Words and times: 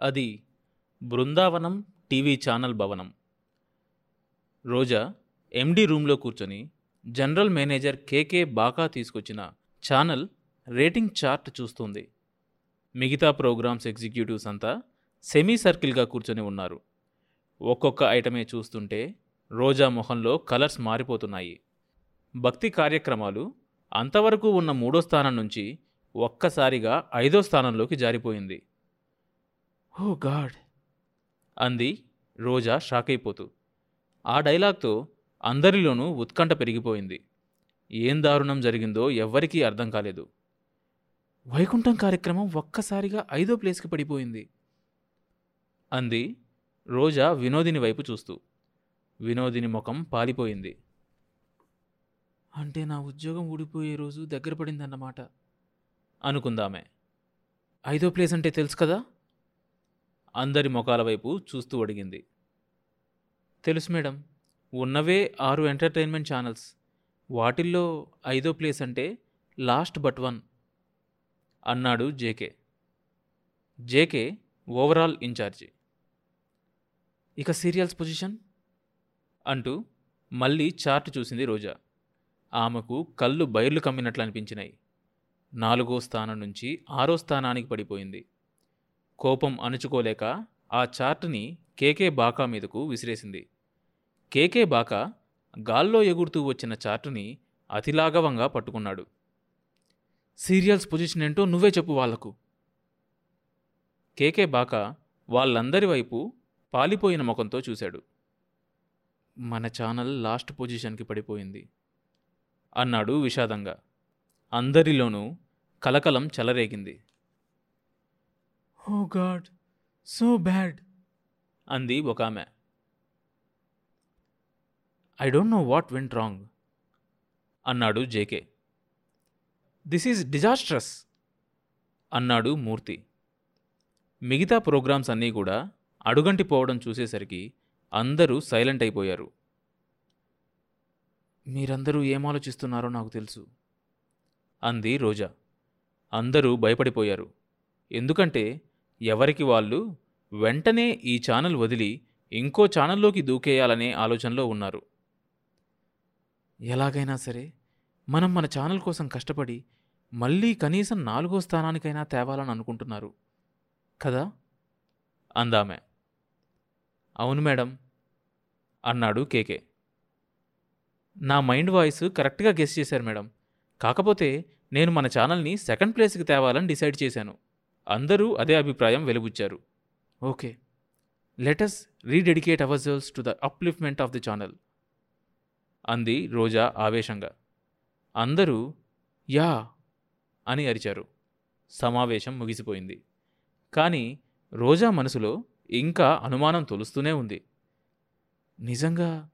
అది 0.00 0.42
Brindavanam 1.02 1.84
TV 2.10 2.40
channel 2.50 2.74
భవనం. 2.74 3.12
రోజా 4.66 5.14
ఎండి 5.52 5.86
రూమ్లో 5.86 6.16
కూర్చొని 6.16 6.70
జనరల్ 7.06 7.50
మేనేజర్ 7.50 7.96
కేకే 7.96 8.44
బాకా 8.44 8.86
తీసుకొచ్చిన 8.86 9.52
ఛానల్ 9.92 10.28
రేటింగ్ 10.68 11.08
చార్ట్ 11.24 11.60
చూస్తుంది. 11.60 12.08
మిగతా 12.96 13.30
ప్రోగ్రామ్స్ 13.30 13.86
ఎగ్జిక్యూటివ్స్ 13.86 14.46
అంతా 14.46 14.82
సెమీ 15.22 15.56
సర్కిల్గా 15.56 16.04
కూర్చొని 16.04 16.40
ఉన్నారు. 16.40 16.80
ఒక్కొక్క 17.60 18.02
ఐటమే 18.02 18.46
చూస్తుంటే 18.54 19.14
రోజా 19.50 19.88
మొహంలో 19.88 20.38
కలర్స్ 20.38 20.80
మారిపోతున్నాయి. 20.80 21.60
భక్తి 22.36 22.70
కార్యక్రమాలు 22.70 23.54
అంతవరకు 23.92 24.50
ఉన్న 24.50 24.70
మూడో 24.70 25.00
స్థానం 25.00 25.36
నుంచి 25.36 25.78
ఒక్కసారిగా 26.16 27.10
ఐదో 27.14 27.42
స్థానంలోకి 27.42 27.96
జారిపోయింది. 27.96 28.62
Oh 29.94 30.14
God! 30.26 30.52
అంది 31.58 32.04
రోజా 32.38 32.78
షాక్ 32.78 33.10
అయిపోతూ 33.10 33.50
ఆ 34.26 34.40
డైలాగ్తో 34.40 35.08
అందరిలోనూ 35.44 36.10
ఉత్కంఠ 36.12 36.52
పెరిగిపోయింది. 36.52 37.20
ఏం 37.90 38.22
దారుణం 38.22 38.60
జరిగిందో 38.60 39.10
ఎవ్వరికీ 39.10 39.62
అర్థం 39.62 39.90
కాలేదు. 39.90 40.28
వైకుంఠం 41.46 41.94
కార్యక్రమం 41.94 42.50
ఒక్కసారిగా 42.54 43.26
ఐదో 43.32 43.56
ప్లేస్కి 43.56 43.88
పడిపోయింది. 43.88 44.48
అంది 45.92 46.36
రోజా 46.86 47.30
వినోదిని 47.30 47.78
వైపు 47.78 48.04
చూస్తూ. 48.10 48.40
వినోదిని 49.20 49.66
ముఖం 49.66 50.02
పాలిపోయింది. 50.02 50.76
అంటే 52.52 52.84
నా 52.84 53.00
ఉద్యోగం 53.00 53.42
ఊడిపోయే 53.42 53.96
రోజు 53.96 54.24
దగ్గర 54.24 54.54
పడిందన్నమాట 54.54 55.20
అనుకుందామే. 56.24 56.86
ఐదో 57.86 58.10
ప్లేస్ 58.10 58.32
అంటే 58.32 58.50
తెలుసు 58.50 58.76
కదా? 58.76 59.04
అందరి 60.36 60.68
ముఖాల 60.68 61.02
వైపు 61.02 61.38
చూస్తూ 61.38 61.82
అడిగింది. 61.82 62.26
తెలుసు 63.64 63.92
మేడం 63.92 64.24
ఉన్నవే 64.74 65.36
ఆరు 65.40 65.62
ఎంటర్టైన్మెంట్ 65.62 66.32
ఛానల్స్. 66.32 66.76
వాటిల్లో 67.30 68.06
ఐదో 68.26 68.52
ప్లేస్ 68.52 68.82
అంటే 68.82 69.18
లాస్ట్ 69.58 69.98
బట్ 69.98 70.20
వన్ 70.20 70.40
అన్నాడు 71.66 72.10
J K. 72.10 72.54
J K 73.80 74.38
overall 74.68 75.16
in-charge. 75.22 75.72
ఇక 77.38 77.50
సీరియల్స్ 77.50 78.00
పొజిషన్? 78.00 78.36
అంటూ 79.46 79.84
మళ్ళీ 80.32 80.76
చార్ట్ 80.88 81.18
చూసింది 81.18 81.44
రోజా. 81.44 81.76
ఆమెకు 82.54 83.02
కళ్ళు 83.18 83.44
బయర్లు 83.44 83.80
కమ్మినట్లు 83.80 84.22
అనిపించినాయి. 84.22 84.78
నాలుగో 85.54 86.00
స్థానం 86.00 86.40
నుంచి 86.40 86.84
ఆరో 86.90 87.16
స్థానానికి 87.16 87.68
పడిపోయింది. 87.68 88.24
కోపం 89.22 89.60
అణుచుకోలేక 89.60 90.24
ఆ 90.72 90.84
చార్ట్ని 90.84 91.58
కేకే 91.78 92.08
బాకా 92.08 92.46
మీదకు 92.46 92.88
విసిరేసింది. 92.88 93.48
కేకే 94.32 94.64
బాకా 94.64 95.12
గాల్లో 95.70 96.02
ఎగురుతూ 96.02 96.42
వచ్చిన 96.42 96.76
చార్ట్ని 96.86 97.38
అతిలాఘవంగా 97.70 98.46
పట్టుకున్నాడు. 98.46 99.06
సీరియల్స్ 100.38 100.92
పొజిషన్ 100.92 101.22
ఏంటో 101.22 101.44
నువ్వే 101.44 101.68
చెప్పు 101.68 101.92
వాళ్ళకు. 101.92 102.34
కేకే 104.18 104.46
బాకా 104.46 104.94
వాళ్ళందరి 105.28 105.86
వైపు 105.86 106.32
పాలిపోయిన 106.74 107.22
ముఖంతో 107.22 107.60
చూశాడు. 107.60 108.02
మన 109.38 109.66
ఛానల్ 109.66 110.22
లాస్ట్ 110.22 110.52
పొజిషన్కి 110.52 111.04
పడిపోయింది 111.04 111.68
అన్నాడు 112.76 113.22
విషాదంగా. 113.22 113.78
అందరిలోనూ 114.52 115.36
కలకలం 115.82 116.26
చెలరేగింది. 116.26 117.00
Oh 118.90 119.08
God 119.16 119.46
so 120.06 120.36
bad. 120.36 120.80
అంది 121.68 122.00
ఒక 122.00 122.22
ఆమె. 122.22 122.44
I 125.22 125.30
don't 125.30 125.50
know 125.50 125.62
what 125.62 125.92
went 125.92 126.14
wrong 126.14 126.46
అన్నాడు 127.66 128.04
J K. 128.04 128.48
This 129.86 130.08
is 130.08 130.30
disastrous 130.30 131.06
అన్నాడు 132.12 132.54
మూర్తి. 132.54 133.06
మిగతా 134.22 134.58
ప్రోగ్రామ్స్ 134.58 135.10
అన్నీ 135.10 135.30
కూడా 135.30 135.70
అడుగంటి 136.06 136.42
పోవడం 136.42 136.80
చూసేసరికి 136.88 137.52
అందరూ 137.92 138.40
సైలెంట్ 138.40 138.82
అయిపోయారు. 138.82 139.32
మీరందరూ 141.46 142.02
ఏం 142.02 142.26
ఆలోచిస్తున్నారో 142.26 142.88
నాకు 142.88 143.08
తెలుసు 143.08 143.46
అంది 144.62 144.96
రోజా. 144.96 145.30
అందరూ 146.12 146.56
భయపడిపోయారు. 146.56 147.32
ఎందుకంటే 147.92 148.60
ఎవరికి 149.02 149.42
వాళ్ళు 149.42 149.96
వెంటనే 150.32 150.90
ఈ 150.90 151.22
ఛానల్ 151.30 151.56
వదిలి 151.56 152.00
ఇంకో 152.32 152.66
ఛానల్లోకి 152.66 153.22
దూకేయాలనే 153.22 153.92
ఆలోచనలో 153.92 154.46
ఉన్నారు. 154.46 154.82
ఎలాగైనా 156.60 157.16
సరే 157.16 157.52
మనం 158.08 158.34
మన 158.34 158.46
ఛానల్ 158.58 158.80
కోసం 158.80 159.08
కష్టపడి 159.08 159.64
మళ్ళీ 160.14 160.54
కనీసం 160.54 161.04
నాలుగో 161.04 161.40
స్థానానికైనా 161.40 162.04
తేవాలని 162.04 162.50
అనుకుంటున్నారు. 162.50 163.14
కదా? 164.02 164.32
అందామె. 165.36 165.78
అవును 167.18 167.40
మేడం 167.42 167.78
అన్నాడు 168.84 169.20
కేకే. 169.20 169.62
నా 171.16 171.40
మైండ్ 171.40 171.70
వాయిస్ 171.70 172.04
కరెక్ట్గా 172.08 172.50
గెస్ 172.50 172.78
చేశారు 172.78 173.02
మేడం. 173.02 173.30
కాకపోతే 173.80 174.44
నేను 174.72 174.92
మన 174.92 175.06
ఛానల్ని 175.06 175.56
సెకండ్ 175.56 175.96
ప్లేస్కి 175.96 176.24
తేవాలని 176.24 176.66
డిసైడ్ 176.66 177.02
చేశాను. 177.02 177.38
అందరూ 177.88 178.34
అదే 178.34 178.54
అభిప్రాయం 178.54 179.04
వెలుబుచ్చారు. 179.04 179.58
Okay. 180.22 180.56
Let's 181.40 181.86
rededicate 182.04 182.62
ourselves 182.78 183.12
to 183.12 183.22
the 183.22 183.28
upliftment 183.28 184.02
of 184.02 184.10
the 184.10 184.22
channel 184.30 184.54
అంది 185.88 186.26
రోజా 186.26 186.74
ఆవేశంగా. 186.78 187.30
అందరూ 188.16 188.74
యా 189.30 189.68
అని 190.48 190.66
అరిచారు. 190.66 191.08
సమావేశం 191.70 192.38
ముగిసిపోయింది. 192.38 193.02
కానీ 193.74 194.18
రోజా 194.52 194.90
మనసులో 194.90 195.44
ఇంకా 195.70 196.20
అనుమానం 196.22 196.64
తొలుస్తూనే 196.64 197.12
ఉంది. 197.12 197.44
నిజంగా 198.60 199.30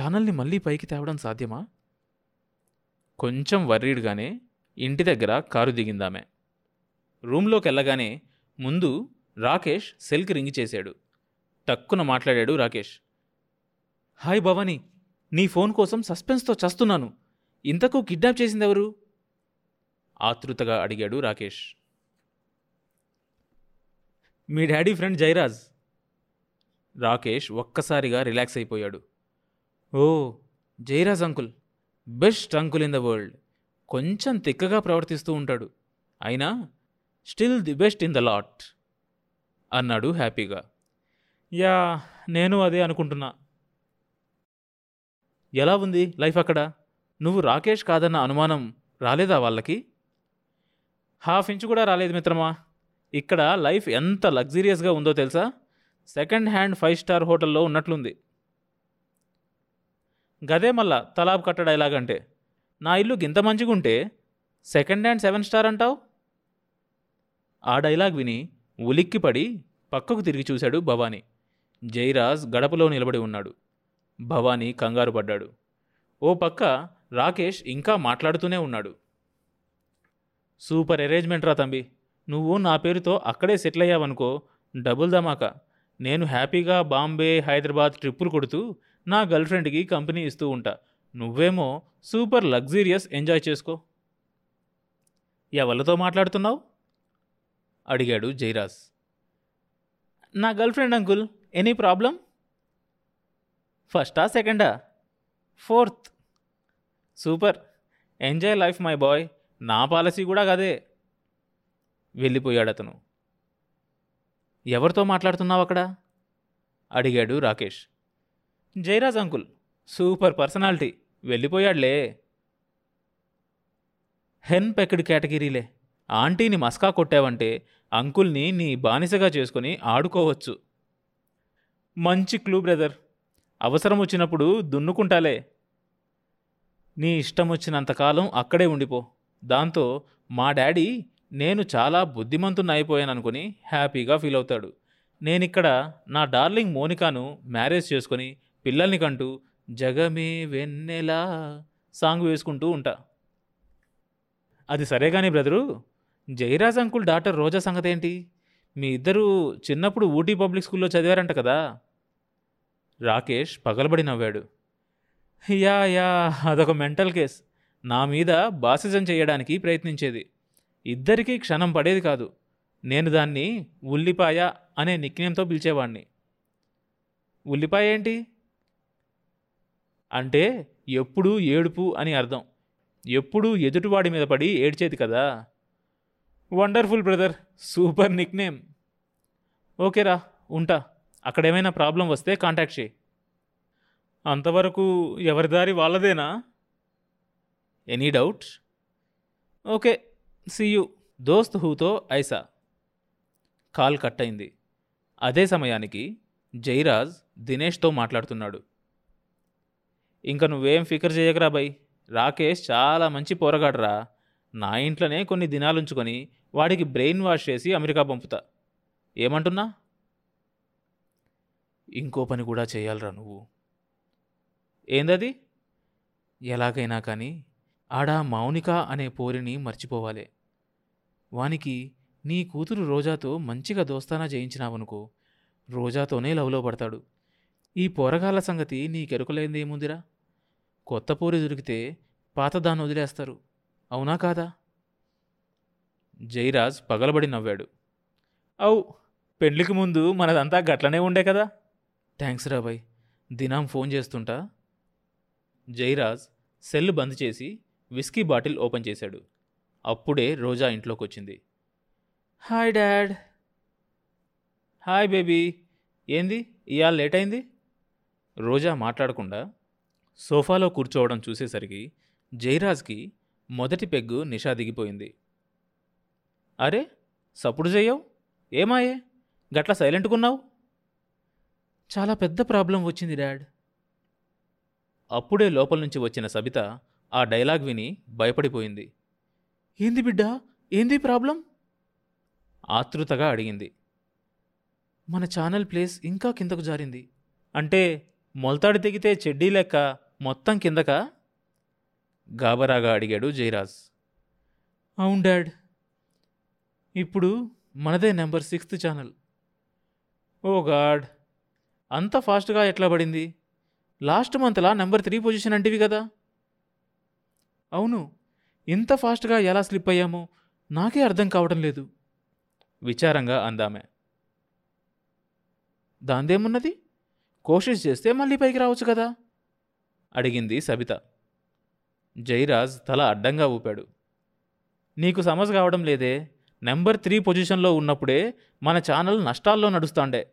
ఛానల్ని 0.00 0.32
మళ్ళీ 0.32 0.58
పైకి 0.58 0.86
తేవడం 0.86 1.16
సాధ్యమా? 1.16 1.66
కొంచెం 3.18 3.66
వర్రీడ్గానే 3.66 4.40
ఇంటి 4.78 5.04
దగ్గర 5.04 5.40
కారు 5.40 5.70
దిగిందామె. 5.70 6.22
రూమ్లోకి 7.24 7.68
వెళ్ళగానే 7.68 8.22
ముందు 8.60 9.10
రాకేష్ 9.38 9.94
సెల్కి 10.00 10.32
రింగ్ 10.32 10.58
చేశాడు. 10.58 10.94
టక్కున 11.68 12.02
మాట్లాడాడు 12.02 12.56
రాకేష్. 12.56 13.00
హాయ్ 14.14 14.40
భవానీ 14.40 14.84
నీ 15.32 15.46
ఫోన్ 15.46 15.72
కోసం 15.72 16.02
సస్పెన్స్తో 16.02 16.52
చస్తున్నాను. 16.52 17.14
ఇంతకు 17.64 18.02
కిడ్నాప్ 18.02 18.42
చేసిందెవరు? 18.42 18.94
ఆతృతగా 20.22 20.82
అడిగాడు 20.82 21.20
రాకేష్. 21.20 21.74
మీ 24.50 24.66
డాడీ 24.66 24.94
ఫ్రెండ్ 24.94 25.18
జైరాజ్. 25.18 25.60
రాకేష్ 27.00 27.52
ఒక్కసారిగా 27.52 28.22
రిలాక్స్ 28.22 28.58
అయిపోయాడు. 28.58 29.02
ఓ 29.94 30.34
Jairaj 30.80 31.22
uncle 31.22 31.52
best 32.08 32.56
uncle 32.56 32.82
in 32.82 32.92
the 32.92 32.96
world. 32.96 33.36
కొంచెం 33.88 34.38
తిక్కగా 34.38 34.78
ప్రవర్తిస్తూ 34.78 35.32
ఉంటాడు. 35.32 35.70
అయినా 36.22 36.68
still 37.28 37.60
the 37.60 37.74
best 37.74 38.04
in 38.04 38.14
the 38.14 38.18
lot 38.18 38.76
అన్నాడు 39.72 40.12
హ్యాపీగా. 40.12 40.62
యా 41.52 42.00
నేను 42.28 42.60
అదే 42.60 42.82
అనుకుంటున్నా. 42.82 43.34
ఎలా 45.54 45.76
ఉంది 45.76 46.14
లైఫ్ 46.18 46.36
అక్కడ? 46.36 46.72
నువ్వు 47.22 47.40
రాకేష్ 47.40 47.84
కాదన్న 47.84 48.16
అనుమానం 48.16 48.76
రాలేదా 49.02 49.38
వాళ్ళకి? 49.38 49.84
హాఫ్ 51.20 51.50
ఇంచ్ 51.50 51.66
కూడా 51.66 51.84
రాలేదు 51.84 52.12
మిత్రమా? 52.12 52.56
ఇక్కడ 53.14 53.42
లైఫ్ 53.42 53.88
ఎంత 53.88 54.26
లగ్జీరియస్గా 54.26 54.92
ఉందో 54.92 55.12
తెలుసా? 55.12 55.52
సెకండ్ 56.08 56.48
హ్యాండ్ 56.48 56.76
ఫైవ్ 56.76 56.96
స్టార్ 56.96 57.24
హోటల్లో 57.24 57.62
ఉన్నట్లుంది. 57.62 58.20
గదే 60.52 60.72
మళ్ళా 60.72 61.02
తలాబ్ 61.16 61.44
కట్టడా 61.44 61.66
డైలాగ్ 61.66 61.94
అంటే 61.94 62.32
నా 62.82 62.96
ఇల్లు 62.96 63.14
గింత 63.14 63.38
మంచిగుంటే 63.38 64.10
సెకండ్ 64.64 65.02
హ్యాండ్ 65.02 65.22
సెవెన్ 65.22 65.42
స్టార్ 65.42 65.66
అంటావు? 65.66 66.07
ఆ 67.66 67.78
డైలాగ్ 67.78 68.12
విని 68.12 68.48
ఉలిక్కిపడి 68.80 69.64
పక్కకు 69.92 70.20
తిరిగి 70.20 70.44
చూశాడు 70.50 70.78
భవానీ. 70.78 71.22
జైరాజ్ 71.84 72.46
గడపలో 72.46 72.88
నిలబడి 72.88 73.18
ఉన్నాడు. 73.18 73.54
భవానీ 74.20 74.72
కంగారు 74.72 75.10
పడ్డాడు. 75.10 75.52
ఓ 76.22 76.34
పక్క 76.34 76.88
రాకేష్ 77.12 77.62
ఇంకా 77.66 77.96
మాట్లాడుతూనే 77.96 78.56
ఉన్నాడు. 78.56 78.94
సూపర్ 80.60 81.00
అరేంజ్మెంట్ 81.00 81.44
రా 81.44 81.52
తంబి. 81.52 81.86
నువ్వు 82.28 82.56
నా 82.56 82.76
పేరుతో 82.76 83.20
అక్కడే 83.26 83.56
సెటిల్ 83.56 83.82
అయ్యావనుకో 83.82 84.42
డబుల్ 84.76 85.10
ధమాకా. 85.10 85.54
నేను 86.00 86.26
హ్యాపీగా 86.26 86.82
బాంబే 86.82 87.40
హైదరాబాద్ 87.40 87.92
ట్రిప్పులు 87.92 88.30
కొడుతూ 88.30 88.76
నా 89.06 89.20
గర్ల్ 89.20 89.46
ఫ్రెండ్కి 89.46 89.84
కంపెనీ 89.84 90.26
ఇస్తూ 90.26 90.48
ఉంటా. 90.48 90.76
నువ్వేమో 91.16 91.82
సూపర్ 92.04 92.44
లగ్జీరియస్ 92.44 93.08
ఎంజాయ్ 93.12 93.48
చేసుకో. 93.48 93.80
ఎవరితో 95.54 95.96
మాట్లాడుతున్నావు? 95.96 96.67
అడిగాడు 97.88 98.32
జైరాజ్. 98.32 98.94
నా 100.36 100.50
girl 100.50 100.72
friend 100.72 100.94
uncle 100.94 101.28
any 101.54 101.72
problem? 101.72 102.18
ఫస్టా 103.88 104.26
సెకండా? 104.26 104.80
Fourth. 105.58 106.12
Super. 107.16 107.56
Enjoy 108.20 108.58
life 108.58 108.82
my 108.82 108.94
boy. 108.94 109.28
నా 109.60 109.84
పాలసీ 109.84 110.24
కూడా 110.24 110.44
కదే 110.44 110.86
వెళ్ళిపోయాడు 112.16 112.68
అతను. 112.68 113.00
ఎవరితో 114.66 115.04
మాట్లాడుతున్నావు 115.04 115.60
అక్కడ? 115.60 115.94
అడిగాడు 116.92 117.38
Rakesh. 117.38 117.86
Jayaraj 118.78 119.16
uncle 119.16 119.46
super 119.88 120.38
personality. 120.38 120.94
వెళ్ళిపోయాడులే. 121.24 122.22
Hen 124.42 124.74
పెక్కడ్ 124.78 125.02
కేటగిరీలే. 125.02 125.74
ఆంటీని 126.10 126.56
మస్కా 126.56 126.90
కొట్టావంటే 126.90 127.68
అంకుల్ని 127.92 128.52
నీ 128.52 128.74
బానిసగా 128.74 129.26
చేసుకొని 129.26 129.78
ఆడుకోవచ్చు. 129.82 130.58
మంచి 131.98 132.38
క్లూ 132.38 132.60
బ్రదర్. 132.60 132.92
అవసరం 133.62 133.98
వచ్చినప్పుడు 133.98 134.60
దున్నుకుంటాలే. 134.60 135.44
నీ 136.98 137.18
ఇష్టం 137.18 137.48
వచ్చినంతకాలం 137.48 138.30
అక్కడే 138.34 138.66
ఉండిపో. 138.66 139.06
దాంతో 139.44 140.02
మా 140.30 140.52
డాడీ 140.52 141.04
నేను 141.32 141.64
చాలా 141.76 142.04
బుద్ధిమంతుని 142.04 142.72
అయిపోయాననుకుని 142.72 143.54
హ్యాపీగా 143.68 144.16
ఫీల్ 144.16 144.36
అవుతాడు. 144.36 144.72
నేనిక్కడ 145.22 145.92
నా 146.08 146.24
డార్లింగ్ 146.24 146.74
మోనికాను 146.74 147.38
మ్యారేజ్ 147.44 147.92
చేసుకొని 147.92 148.36
పిల్లల్ని 148.66 148.98
కంటూ 148.98 149.40
జగమే 149.70 150.44
వెన్నెలా 150.44 151.20
సాంగ్ 151.94 152.22
వేసుకుంటూ 152.22 152.70
ఉంటా. 152.70 152.96
అది 154.70 154.86
సరే 154.86 155.10
కానీ 155.10 155.30
brother? 155.30 155.87
Jayaraj 156.30 156.78
uncle 156.78 157.04
doctor 157.04 157.36
Roja 157.36 157.58
సంగతి 157.58 157.88
ఏంటి 157.88 158.26
మీ 158.76 158.88
ఇద్దరు 158.88 159.54
చిన్నప్పుడు 159.54 160.06
ఊటీ 160.06 160.34
పబ్లిక్ 160.34 160.64
స్కూల్లో 160.64 160.88
చదివారంట 160.88 161.32
కదా? 161.32 161.78
రాకేష్ 163.02 163.58
పగలబడి 163.66 164.02
నవ్వాడు. 164.02 164.48
యా 165.50 165.84
యా 165.84 166.38
అదొక 166.50 166.70
మెంటల్ 166.70 167.12
కేస్. 167.12 167.42
నా 167.84 168.04
మీద 168.04 168.46
బాసిజం 168.48 169.02
చేయడానికి 169.02 169.58
ప్రయత్నించేది. 169.58 170.30
ఇద్దరికీ 170.86 171.38
క్షణం 171.38 171.72
పడేది 171.72 172.00
కాదు. 172.00 172.32
నేను 172.84 173.10
దాన్ని 173.10 173.66
ఉల్లిపాయ 173.84 174.50
అనే 174.78 174.96
నిక్నేమ్తో 174.96 175.44
పిలిచేవాణ్ణి. 175.44 176.06
ఉల్లిపాయ 177.46 177.94
ఏంటి? 177.94 178.26
అంటే 180.12 180.66
ఎప్పుడూ 180.88 181.38
ఏడుపు 181.38 181.94
అని 181.98 182.14
అర్థం. 182.14 182.42
ఎప్పుడూ 183.08 183.56
ఎదుటివాడి 183.56 184.10
మీద 184.10 184.22
పడి 184.22 184.46
ఏడ్చేది 184.46 184.96
కదా? 184.96 185.44
Wonderful 186.52 187.02
brother 187.02 187.32
super 187.58 188.16
Nick 188.16 188.36
name 188.36 188.60
ఓకేరా 189.80 190.22
ఉంటా. 190.50 190.84
అక్కడేమైనా 191.26 191.70
ప్రాబ్లం 191.70 192.08
వస్తే 192.08 192.34
కాంటాక్ట్ 192.34 192.80
చేయి. 192.80 192.92
అంతవరకు 194.26 195.16
ఎవరి 195.20 195.48
దారి 195.48 195.72
వాళ్ళదేనా? 195.72 196.42
ఎనీ 197.88 198.10
డౌట్ 198.10 198.44
ఓకే 199.66 200.04
యూ 200.60 200.88
దోస్త్ 201.20 201.56
హూతో 201.56 202.08
ఐసా. 202.12 202.46
కాల్ 203.74 203.98
కట్ 203.98 204.22
అయింది 204.22 204.54
అదే 205.22 205.46
సమయానికి 205.46 206.18
జైరాజ్ 206.56 207.12
దినేష్తో 207.38 207.90
మాట్లాడుతున్నాడు. 207.90 208.62
ఇంకా 210.24 210.46
నువ్వేం 210.46 210.84
ఫికర్ 210.84 211.12
చేయకరా 211.12 211.48
బై? 211.48 211.76
రాకేష్ 212.10 212.70
చాలా 212.70 213.08
మంచి 213.08 213.34
పోరగాడరా. 213.34 214.06
నా 214.54 214.76
ఇంట్లోనే 214.76 215.24
కొన్ని 215.24 215.46
దినాలుంచుకొని 215.46 216.28
వాడికి 216.54 216.84
బ్రెయిన్ 216.84 217.22
వాష్ 217.22 217.48
చేసి 217.48 217.72
అమెరికా 217.72 218.02
పంపుతా. 218.02 218.40
ఏమంటున్నా? 219.16 219.72
ఇంకో 221.88 222.24
పని 222.24 222.42
కూడా 222.42 222.66
చేయాలరా 222.76 223.10
నువ్వు. 223.10 223.46
ఏందది? 224.88 225.40
ఎలాగైనా 226.42 227.00
కానీ 227.00 227.44
ఆడ 227.92 228.10
మౌనిక 228.10 228.70
అనే 228.70 229.08
పోరిని 229.08 229.56
మర్చిపోవాలి. 229.56 230.28
వానికి 231.32 231.92
నీ 232.24 232.44
కూతురు 232.44 232.84
రోజాతో 232.84 233.38
మంచిగా 233.38 233.82
దోస్తానా 233.82 234.24
చేయించినావనుకో 234.24 235.10
రోజాతోనే 235.70 236.34
లవ్లో 236.34 236.62
పడతాడు. 236.62 237.02
ఈ 237.76 237.88
పోరగాళ్ళ 237.88 238.40
సంగతి 238.40 238.88
నీకెరుకలేందేముందిరా 238.88 240.02
కొత్త 240.86 241.12
పోరి 241.12 241.40
దొరికితే 241.40 241.96
పాతదాన్ని 242.36 242.84
వదిలేస్తారు. 242.84 243.40
అవునా 243.92 244.16
కాదా? 244.16 244.52
జైరాజ్ 246.22 246.90
పగలబడి 246.90 247.26
నవ్వాడు. 247.26 247.66
అవు 248.60 248.94
పెళ్ళికి 249.40 249.72
ముందు 249.72 250.12
మనదంతా 250.12 250.58
గట్లనే 250.58 250.98
ఉండే 250.98 251.24
కదా? 251.24 251.50
థ్యాంక్స్ 252.18 252.48
రాబాయ్ 252.48 252.80
దినాం 253.32 253.66
ఫోన్ 253.66 253.92
చేస్తుంటా? 253.92 254.48
జైరాజ్ 255.70 256.20
సెల్ 256.62 256.90
బంద్ 256.90 257.22
చేసి 257.22 257.58
విస్కీ 257.92 258.22
బాటిల్ 258.22 258.58
ఓపెన్ 258.58 258.84
చేశాడు. 258.88 259.22
అప్పుడే 259.86 260.34
రోజా 260.34 260.68
ఇంట్లోకి 260.68 261.04
వచ్చింది 261.04 261.40
హాయ్ 262.38 262.72
డాడ్. 262.72 263.12
హాయ్ 264.80 265.08
బేబీ 265.08 265.54
ఏంది? 266.08 266.46
ఇవాళ 266.68 266.94
లేట్ 266.94 267.14
అయింది 267.14 267.48
రోజా 268.38 268.74
మాట్లాడకుండా 268.74 269.52
సోఫాలో 270.18 270.68
కూర్చోవడం 270.68 271.22
చూసేసరికి 271.28 271.92
జైరాజ్కి 272.34 273.12
మొదటి 273.50 273.86
పెగ్గు 273.86 274.22
నిషా 274.22 274.52
దిగిపోయింది. 274.52 275.14
అరే 276.60 276.90
సప్పుడు 277.36 277.68
చేయవు 277.68 278.04
ఏమాయే? 278.52 279.00
గట్లా 279.58 279.74
సైలెంట్కున్నావు? 279.74 280.38
చాలా 281.98 282.14
పెద్ద 282.14 282.40
ప్రాబ్లం 282.40 282.84
వచ్చింది 282.84 283.16
డాడ్. 283.16 283.44
అప్పుడే 285.12 285.48
లోపల 285.48 285.80
నుంచి 285.80 285.98
వచ్చిన 285.98 286.26
సబిత 286.26 286.78
ఆ 287.14 287.24
డైలాగ్ 287.24 287.64
విని 287.64 287.96
భయపడిపోయింది. 288.08 288.92
ఏంది 289.80 290.02
బిడ్డ? 290.02 290.40
ఏంది 290.72 290.98
ప్రాబ్లం? 290.98 291.44
ఆతృతగా 292.70 293.28
అడిగింది. 293.30 293.72
మన 295.10 295.24
ఛానల్ 295.24 295.64
ప్లేస్ 295.64 296.00
ఇంకా 296.04 296.30
కిందకు 296.30 296.60
జారింది. 296.60 297.08
అంటే 297.56 298.12
మొలతాడి 298.36 298.78
తెగితే 298.78 299.20
చెడ్డీ 299.28 299.50
లెక్క 299.50 299.96
మొత్తం 300.20 300.58
కిందక? 300.58 300.90
గాబరాగా 302.42 302.92
అడిగాడు 302.92 303.30
జయరాజ్. 303.30 303.92
అవును 304.98 305.22
డాడ్. 305.22 305.50
ఇప్పుడు 306.98 307.50
మనదే 307.76 308.12
number 308.12 308.42
sixth 308.42 308.86
channel. 308.86 309.12
Oh 310.44 310.62
God. 310.62 311.06
అంత 311.92 312.16
ఫాస్ట్గా 312.16 312.64
ఎట్లా 312.64 312.88
పడింది? 312.88 313.34
లాస్ట్ 314.02 314.38
మంత్లా 314.38 314.72
నెంబర్ 314.72 315.02
త్రీ 315.02 315.18
పొజిషన్ 315.18 315.52
అంటివి 315.52 315.78
కదా. 315.78 316.08
అవును 317.72 318.12
ఇంత 318.68 318.92
ఫాస్ట్గా 318.92 319.38
ఎలా 319.38 319.62
స్లిప్ 319.62 319.88
అయ్యామో 319.88 320.28
నాకే 320.70 321.02
అర్థం 321.02 321.28
కావడం 321.28 321.62
లేదు. 321.62 321.90
విచారంగా 322.82 323.46
అందామే. 323.46 323.82
దాందేమున్నది? 326.02 326.82
కోషిష్ 327.44 327.86
చేస్తే 327.86 328.12
మళ్ళీ 328.12 328.36
పైకి 328.36 328.58
రావచ్చు 328.58 328.86
కదా? 328.86 329.14
అడిగింది 330.16 330.60
సబిత. 330.60 331.00
జైరాజ్ 332.18 332.88
తల 332.88 333.02
అడ్డంగా 333.02 333.46
ఊపాడు. 333.46 333.86
నీకు 334.98 335.22
సమస్య 335.22 335.54
కావడం 335.54 335.84
లేదే? 335.84 336.30
నెంబర్ 336.62 336.96
త్రీ 336.96 337.18
పొజిషన్లో 337.18 337.74
ఉన్నప్పుడే 337.74 338.34
మన 338.62 338.78
ఛానల్ 338.78 339.24
నష్టాల్లో 339.24 339.68
నడుస్తాండే. 339.68 340.32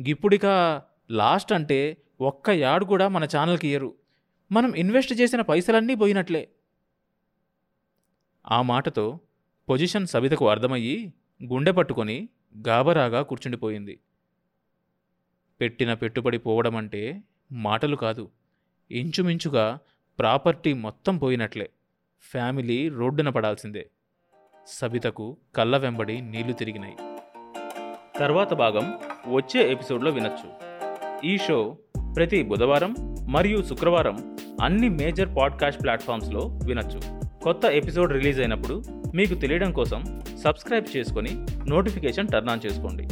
గిప్పుడిక 0.00 0.46
లాస్ట్ 1.10 1.52
అంటే 1.52 1.96
ఒక్క 2.20 2.50
యాడ్ 2.50 2.84
కూడా 2.84 3.08
మన 3.08 3.24
ఛానల్కి 3.24 3.66
ఇయ్యరు. 3.66 3.94
మనం 4.52 4.74
ఇన్వెస్ట్ 4.74 5.20
చేసిన 5.20 5.40
పైసలన్నీ 5.40 5.94
పోయినట్లే. 5.94 6.48
ఆ 8.50 8.62
మాటతో 8.62 9.20
పొజిషన్ 9.68 10.06
సబితకు 10.06 10.48
అర్థమయ్యి 10.48 11.12
గుండె 11.44 11.70
పట్టుకొని 11.70 12.28
గాబరాగా 12.68 13.22
కూర్చుండిపోయింది. 13.22 14.00
పెట్టిన 15.60 15.94
పెట్టుబడి 15.94 16.38
పోవడం 16.38 16.76
అంటే 16.76 17.22
మాటలు 17.52 17.96
కాదు. 17.96 18.30
ఇంచుమించుగా 18.90 19.78
ప్రాపర్టీ 20.18 20.72
మొత్తం 20.72 21.18
పోయినట్లే. 21.18 21.70
ఫ్యామిలీ 22.22 22.88
రోడ్డున 22.88 23.28
పడాల్సిందే. 23.28 23.90
సబితకు 24.66 25.36
కళ్ళ 25.56 25.76
వెంబడి 25.76 26.20
నీళ్ళు 26.20 26.52
తిరిగినాయి. 26.52 26.94
తర్వాత 28.18 28.54
భాగం 28.54 28.98
వచ్చే 29.34 29.72
ఎపిసోడ్లో 29.72 30.10
వినొచ్చు. 30.10 30.50
ఈ 31.24 31.38
షో 31.38 31.76
ప్రతి 32.16 32.42
బుధవారం 32.42 32.94
మరియు 33.28 33.62
శుక్రవారం 33.62 34.36
అన్ని 34.62 34.88
మేజర్ 34.88 35.28
పాడ్కాస్ట్ 35.36 35.82
ప్లాట్ఫామ్స్లో 35.82 36.40
వినొచ్చు. 36.64 37.00
కొత్త 37.42 37.64
ఎపిసోడ్ 37.64 38.12
రిలీజ్ 38.12 38.40
అయినప్పుడు 38.40 38.82
మీకు 39.14 39.34
తెలియడం 39.34 39.72
కోసం 39.72 40.22
సబ్స్క్రైబ్ 40.44 40.96
చేసుకొని 40.96 41.46
నోటిఫికేషన్ 41.70 42.28
టర్న్ 42.28 42.50
ఆన్ 42.50 42.66
చేసుకోండి. 42.66 43.08